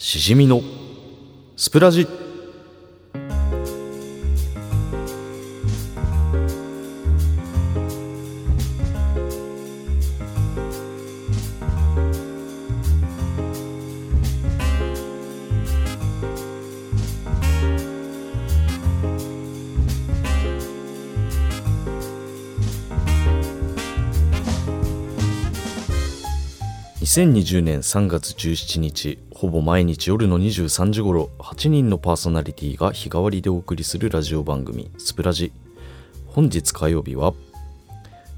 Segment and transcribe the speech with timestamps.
[0.00, 0.62] しじみの
[1.56, 2.06] スプラジ。
[27.00, 35.52] 2020年3月17日ほぼ毎日夜の23時頃8人のパーソナリティが日替わりでお送りするラジオ番組スプラジ。
[36.26, 37.34] 本日火曜日は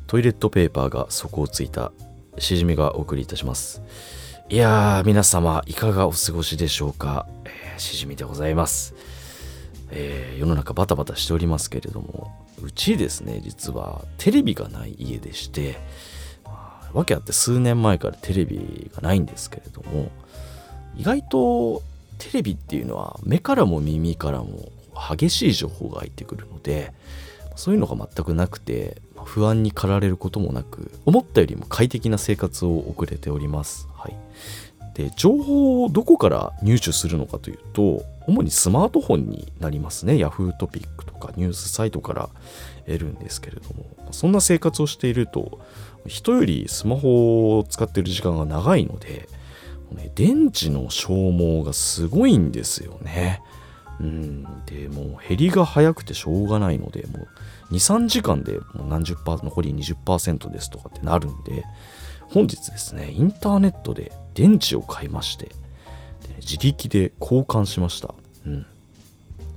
[0.06, 1.90] トイレットペーパーが底をついた
[2.36, 3.80] しじみがお送りいたします。
[4.50, 8.94] いやー皆様いかがお過ごしでしょうか、えーしじみでございます、
[9.90, 12.30] えー世の中バタバタしておりますけれども
[12.62, 15.78] うちですね実はテレビがない家でして
[16.44, 20.10] まあわけあって数年前からテレビがないんですけれども
[20.96, 21.82] 意外と
[22.18, 26.92] テレビっていうのは目からも耳からも激しい情報が入ってくるので
[27.56, 33.86] そういうのが全くなくて不安に駆られることもなく思ったよりも快適な生活を送れております。
[33.94, 34.16] はい、
[34.94, 40.14] で情報をどこから入手するのかというと主にスマートフォンになりますね。
[40.14, 42.28] Yahoo トピックとかニュースサイトから
[42.86, 43.84] 得るんですけれども。
[44.12, 45.60] そんな生活をしていると
[46.06, 49.28] 人よりスマホを使っている時間が長いので
[49.94, 53.42] ね電池の消耗がすごいんですよね。
[54.00, 57.28] うん、でもう減りが早くてしょうがないのでも
[57.70, 61.64] う23時間でもう何十パー残り20%ですとかってなるんで
[62.30, 65.54] 本日ですねインターネットで電池を買いましてで
[66.38, 68.14] 自力で交換しました、
[68.46, 68.66] うん、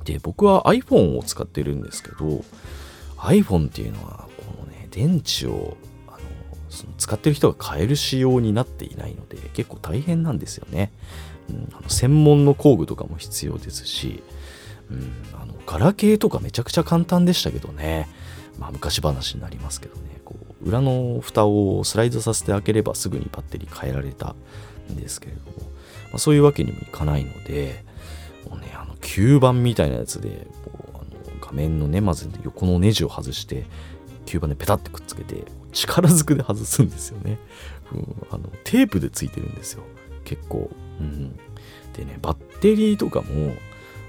[0.03, 2.43] で僕は iPhone を使ってるんですけど
[3.17, 5.77] iPhone っていうのはこのね電池を
[6.73, 10.91] その使ってる人が買える仕様になっていないので結構大変なんですよね、
[11.49, 14.23] うん、あの専門の工具とかも必要ですし、
[14.89, 18.09] うん、あのガラケーとかめちゃくちゃ簡単でしたけどね。
[18.59, 20.19] まあ昔話になりますけどね。
[20.25, 24.35] こう裏の蓋をスライドさせて開ければすぐにバッテリー変えられた
[24.91, 27.83] んですけれども、まあ、そういうわけにもいかないので
[28.49, 31.05] もうねあの吸盤みたいなやつでこうあの
[31.41, 33.65] 画面のねまず横のネジを外して
[34.25, 37.37] 吸盤でペタッてくっつけて力ずくで外すんですよね、
[37.91, 39.83] うん、あのテープでついてるんですよ。
[40.23, 40.69] 結構、
[40.99, 41.35] うん、
[41.93, 43.53] でねバッテリーとかも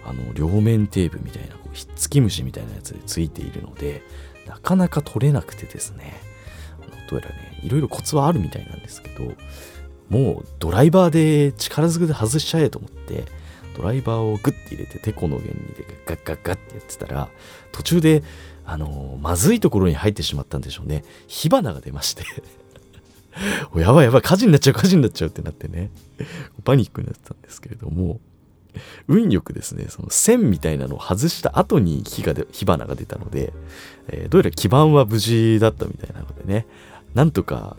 [0.06, 4.02] あの両面テープみたいなこうひっつき虫みたいなやつでついているので
[4.46, 6.14] なかなか取れなくてですね。
[6.80, 9.32] あのどうやらねいろいろコツはあるみたいなんですけど
[10.08, 13.24] もうドライバーで力ずくで外しちゃえと思って
[13.76, 17.28] ドライバーをグッて入れててこの原理でガッガッガッってやってたら
[17.72, 18.22] 途中で
[18.66, 21.04] あのまずいところに入ってしまったんでしょうね。
[21.26, 22.24] 火花が出まして。
[23.76, 24.22] やばいやばい。
[24.22, 25.90] 火事になっちゃう火事になっちゃうってなってね。
[26.64, 28.20] パニックになってたんですけれども。
[29.06, 33.52] 運よくですねその線みたいなのを外した後に火がで火花が出たので、
[34.08, 36.66] えーどうやら基板は無事だったみたいなのでね。
[37.14, 37.76] なんとか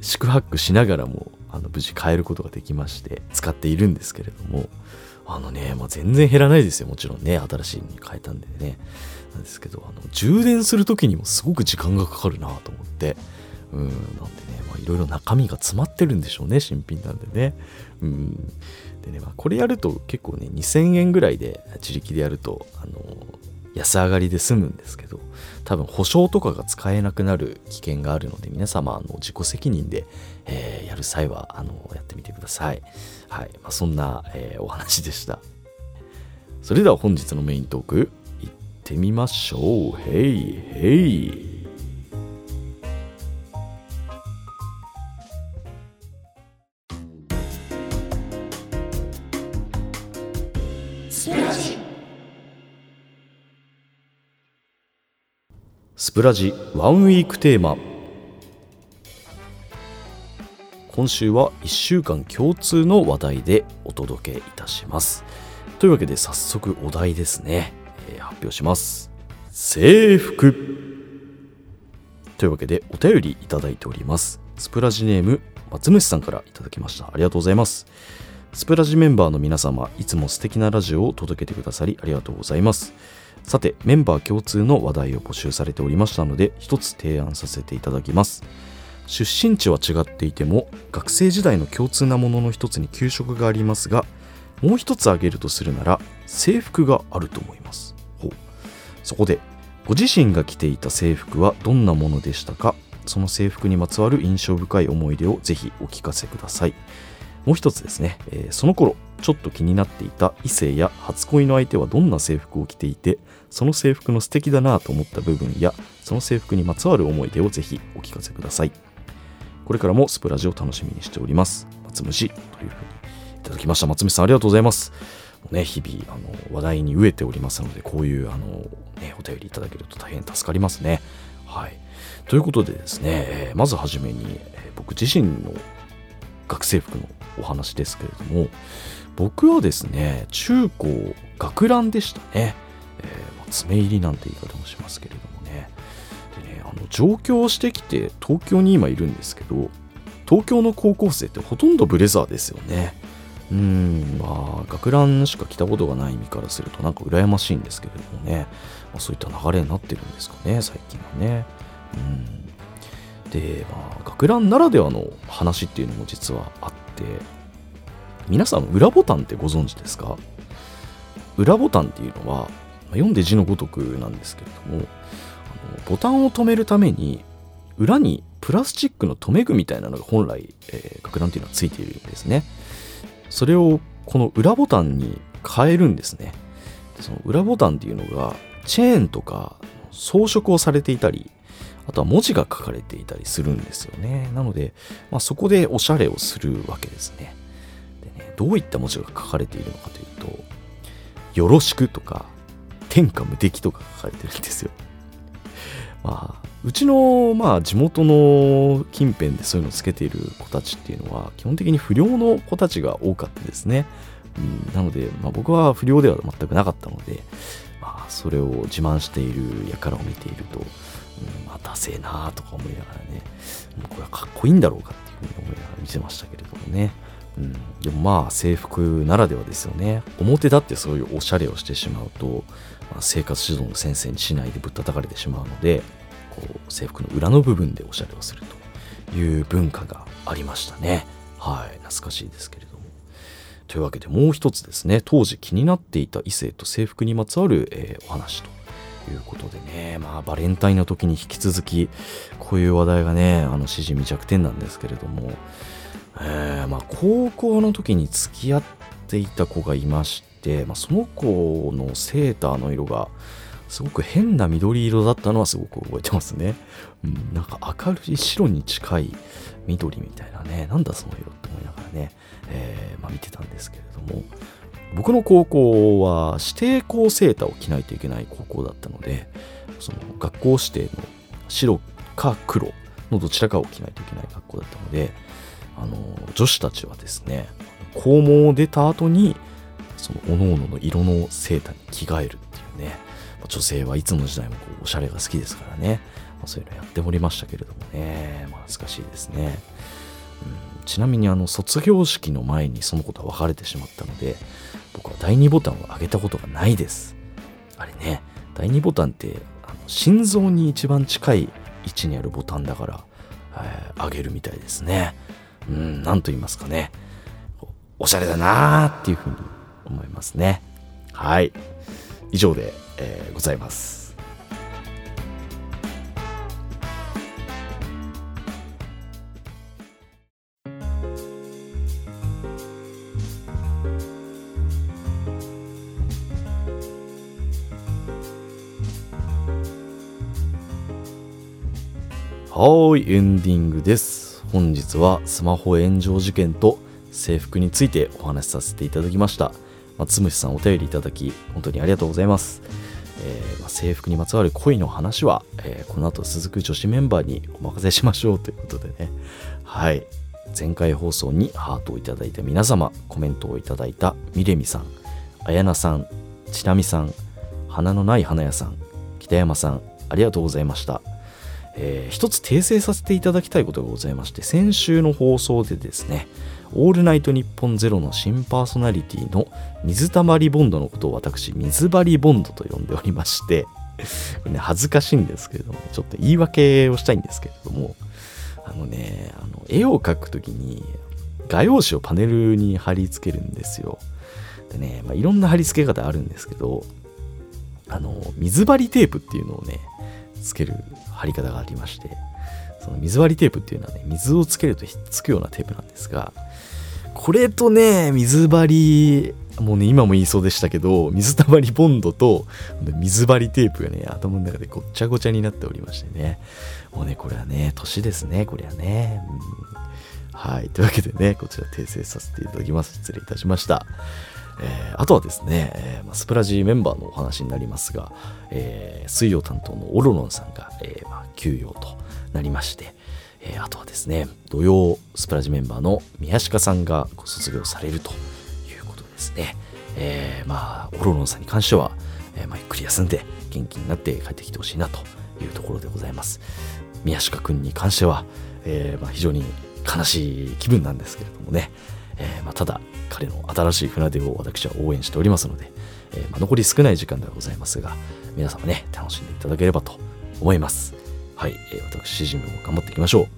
[0.00, 4.68] 四苦八苦しながらもあの無事変えることができまして使っているんですけれども。
[5.26, 8.78] あのね、まあ、全然減らないですよもちろんね新しいのに変えたんでね。
[9.32, 13.16] なんですけどあの充電する時にもすごく時間がかかるなと思って。
[13.72, 14.26] うんなんでね
[14.68, 17.54] まあいろいろ中身が詰まってるんでしょうね新品なんでね。
[18.00, 18.52] うん。
[19.02, 23.00] でね、まあ、これやると結構ね2000円ぐらいで自力でやるとあの
[23.74, 25.20] 安上がりで済むんですけど
[25.64, 30.06] 多分保証とかが使えなくなる危険があるので皆様あの自己責任で、
[30.46, 32.80] えーやる際はあのやってみてください。
[33.28, 35.40] はい、まあ、そんな、えーお話でした。
[36.62, 38.10] それでは本日のメイントーク
[38.42, 38.50] いっ
[38.84, 39.96] てみましょう。
[39.96, 41.54] ヘイヘイ。
[51.10, 51.83] スプラジ
[56.04, 57.78] スプラジワンウィークテーマ。
[60.88, 65.24] 今週は1週間共通の話題でお届けいたします。
[65.78, 67.72] というわけで早速お題ですね、
[68.10, 69.10] えー発表します。
[69.48, 70.52] 制服。
[72.36, 74.42] というわけでお便りいただいております。
[74.58, 75.40] スプラジネーム
[75.70, 77.06] 松虫さんからいただきました。
[77.06, 77.86] ありがとうございます。
[78.52, 82.92] スプラジメンバーの皆様いつも素敵なラジオを届けてくださりありがとうございます。
[83.44, 88.42] さてメンバー共通の話題を募集されておりましたので一つ提案させていただきます。
[89.06, 94.06] 出身地は違っていても学生時代の共通なものの一つに給食がありますが
[94.62, 97.94] もう一つ挙げるとするなら制服があると思います。
[98.18, 98.30] ほう。
[99.02, 99.38] そこで
[99.86, 102.74] ご自身が着ていた制服はどんなものでしたか？
[103.04, 106.74] その制服にまつわる印象深い思い出をぜひお聞かせください。
[107.44, 113.18] もう一つですね、えーその頃ちょっと気になっていた異性や初恋の相手はどんな制服を着ていて
[113.50, 118.72] その制服の素敵だなと思った部分やその制服にまつわる思い出をぜひお聞かせください。
[119.64, 121.66] これからもスプラジを楽しみにしております。
[121.84, 123.86] 松虫というふうにいただきました。
[123.86, 124.92] 松虫さんありがとうございます。
[125.50, 128.46] ね、日々あの話題に飢えておりますのでこういうあの、
[129.00, 131.00] ね、お便りいただけると大変助かりますね。
[131.46, 131.78] はい、
[132.26, 134.24] ということでですね、えー、まずはじめに、
[134.54, 135.54] えー、僕自身の
[136.48, 137.06] 学生服の
[137.38, 138.48] お話ですけれども
[139.16, 142.54] 僕はですね中高学ランでしたね、
[143.54, 145.70] 爪入りなんて言い方もしますけれどもね
[146.44, 149.70] でねあの上京してきて東京に今いるんですけど
[150.28, 152.94] 東京の高校生ってほとんどブレザーですよね
[153.52, 158.46] うん、まあ、学ランしか着たことがない身からするとなんか羨ましいんですけれどもね、
[158.92, 161.44] まあ、そういった流れになってるんですかね、最近はね。
[161.94, 163.30] うん。
[163.30, 167.04] で、まあ、学ランならではの話っていうのも実はあって、
[168.28, 170.16] 皆さん裏ボタンってご存知ですか？
[171.36, 172.48] 裏ボタンっていうのは、
[172.94, 177.24] 読んで字のごとくなんですけれども、あのボタンを止めるために
[177.76, 182.44] 裏にプラスチックの留め具みたいなのが本来、えー、学ランっていうのはついているんですね。
[183.30, 186.32] それをこの裏ボタンに変えるんですね。
[187.00, 188.36] その裏ボタンっていうのが
[188.66, 189.56] チェーンとか
[189.90, 191.30] 装飾をされていたり、
[191.86, 194.30] あとは文字が書かれていたりするんですよね。
[194.34, 194.72] なので、
[195.10, 197.34] まあ、そこでおしゃれをするわけですね。
[198.16, 200.44] でね、どういった文字が書かれているのかというと、
[201.34, 202.26] よろしくとか、
[202.94, 204.70] 天下無敵とか書かれてるんですよ。
[206.04, 213.84] まあ、うちの、まあ、地元の近辺でそういうのをつけている子たちっていうのは、基本的に不良の子たちが多かったですね。
[214.38, 217.24] うん、なので、まあ、僕は不良では全くなかったので、
[217.80, 219.42] まあ、それを自慢している
[219.80, 223.22] 輩を見ていると、うん、まあ、ダセえなとか思いながらね、
[223.88, 226.92] これはかっこいいんだろうかっていうふうに思いながら見てましたけれどもね。
[227.36, 230.04] うん、でもまあ制服ならではですよね。
[230.20, 232.44] 表だってそういうおしゃれをしてしまうと、
[232.90, 235.82] まあ、生活指導の先生にしないでぶったたかれてしまうので、
[236.30, 238.42] こう制服の裏の部分でおしゃれをする
[239.10, 241.06] という文化がありましたね。
[241.38, 242.84] はい、懐かしいですけれども。
[243.66, 248.48] というわけでもう一つですね、当時気になっていた異性と制服にまつわる、えー、お話と
[249.10, 251.88] いうことでね、まあバレンタインの時に引き続き
[252.38, 255.32] こういう話題がね、あの支持未着点なんですけれども、
[256.20, 258.62] えー、まあ高校の時に付き合っ
[259.08, 260.33] ていた子がいまして、
[260.66, 263.08] まあ、その子のセーターの色が
[263.68, 266.54] すごく変な緑色だったのはすごく覚えてますね。
[267.04, 269.12] うん、なんか明るい白に近い
[269.66, 272.12] 緑みたいなね、なんだその色って思いながらね、
[272.50, 274.22] えー、まあ、見てたんですけれども、
[274.94, 279.28] 僕の高校は指定校セーターを着ないといけない高校だったので、
[279.80, 281.04] その学校指定の
[281.48, 281.80] 白
[282.14, 282.72] か黒
[283.10, 285.12] のどちらかを着ないといけない学校だったので、
[285.76, 285.96] あの
[286.34, 287.48] 女子たちはですね、
[287.94, 289.36] 校門を出た後に、
[290.04, 292.98] その各々の色のセーターに着替えるっていうね、
[293.40, 295.98] ま女性はいつの時代もこうおしゃれが好きですからね、
[296.40, 299.58] まあ、そういうのやっておりましたけれどもね、まあ、懐かしいですね。
[300.78, 304.36] うん、ちなみにあの卒業式の前にそのことは別れてしまったので、
[304.92, 307.16] 僕は第2ボタンを上げたことがないです。
[307.78, 308.20] あれね、
[308.54, 311.48] 第2ボタンってあの心臓に一番近い位
[311.88, 313.04] 置にあるボタンだから、
[313.56, 315.14] えー、上げるみたいですね。
[315.66, 316.92] うん、なんと言いますかね。
[317.98, 319.36] おしゃれだなーっていうふうに
[319.86, 320.62] 思いますね。
[321.12, 321.52] はい。
[322.32, 324.04] 以上でえー、ございます。
[342.50, 344.44] はい、エンディングです。
[344.52, 346.78] 本日はスマホ炎上事件と
[347.10, 349.50] 制服についてお話しさせていただきました。
[349.98, 352.62] 松虫さんお便りいただき、本当にありがとうございます。
[353.24, 359.10] えー、まあ、制服にまつわる恋の話は、えー、この後続く女子メンバーにお任せしましょうということでね。
[359.64, 360.04] はい。
[360.58, 364.84] 前回放送にハートをいただいた皆様、コメントをいただいたみれみさん、
[365.44, 366.06] あやなさん、
[366.52, 367.12] ちなみさん、
[367.68, 368.76] 花のない花屋さん、
[369.18, 371.00] 北山さん、ありがとうございました。
[371.76, 376.28] えー、一つ訂正させていただきたいことがございまして、先週の放送でですね、
[376.72, 379.46] オールナイトニッポンゼロの新パーソナリティの
[379.84, 383.68] 水溜りボンドのことを私、水張りボンドと呼んでおりまして、こ
[384.46, 387.94] れね、恥ずかしいんですけれども、ちょっと言い訳をしたいんですけれども、
[388.64, 390.84] あのね、あの絵を描くときに
[391.48, 393.98] 画用紙をパネルに貼り付けるんですよ。
[394.72, 396.84] でね、まあ、いろんな貼り付け方あるんですけど、
[397.88, 399.78] あの、水張りテープっていうのをね、
[400.44, 400.74] つける
[401.10, 402.10] 貼り方がありまして、
[402.80, 406.32] その水割りテープっていうのはね、水をつけるとひっつくようなテープなんですが、
[407.14, 412.44] これとね水張りもうね今も言いそうでしたけど水たまりボンドと
[412.98, 416.40] 水張りテープがね頭の中でごっちゃごちゃになっておりましてね。
[416.92, 420.68] もうねこれはね年ですねこれはね、うん、はい。
[420.70, 422.94] というわけでねこちら訂正させていただきます。
[422.94, 423.86] 失礼いたしました。
[424.60, 428.12] えー、あとはですね、えースプラジメンバーのお話になりますが、
[428.50, 431.98] えー、水曜担当のオロロンさんが、えーまあ、休養と
[432.32, 432.94] なりまして、
[433.40, 439.56] えー、あとはですね土曜スプラジメンバーの宮鹿さんがご卒業されるということですね、
[439.96, 441.90] えー、まあ、オロロンさんに関しては、
[442.36, 444.98] えー、まあ、ゆっくり休んで元気になって帰ってきてほしいなと
[445.42, 446.40] いうところでございます。
[447.04, 448.24] 宮下くんに関しては、
[448.64, 449.44] えー、まあ、非常に
[449.84, 451.70] 悲しい気分なんですけれどもね、
[452.16, 455.70] えまあ、ただ彼の新しい船出を私は応援しておりますので、
[456.12, 457.96] えまあ、残り少ない時間ではございますが、
[458.36, 459.98] 皆様ね、楽しんでいただければと
[460.40, 460.94] 思います。
[461.36, 463.28] はい、えー、私、シジムも頑張っていきましょう。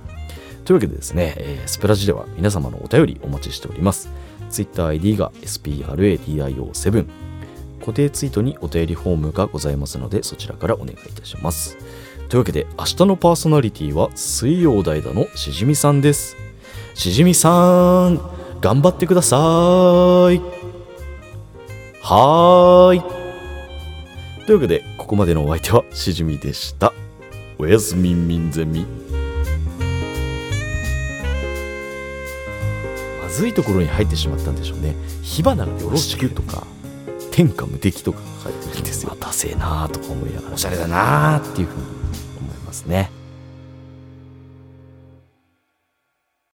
[0.65, 4.09] というわけでですね、えー、スプラジでは皆様のお便りお待ちしております。
[4.51, 7.07] TwitterID が SPRADIO7
[7.81, 11.77] 固定ツイートにお便りフォームがございますのでそちらからお願いいたします
[12.29, 16.37] というわけで明日のパーソナリティは水曜代打のしじみさんです
[16.95, 19.39] しじみさん頑張ってください。
[22.03, 24.47] はーい。
[24.47, 26.93] というわけでここまでのお相手はしじみでした。
[27.59, 28.87] おやすみんみんゼミ
[33.37, 34.95] ずいところに入ってしまったんでしょうね。
[35.23, 36.67] 火花がよろしくとか
[37.31, 39.15] 天下無敵とか書いてるんですよ。
[39.21, 40.55] ダセえなーとか思いながら。
[40.55, 41.83] おしゃれだなーっていうふうに
[42.41, 43.11] 思いますね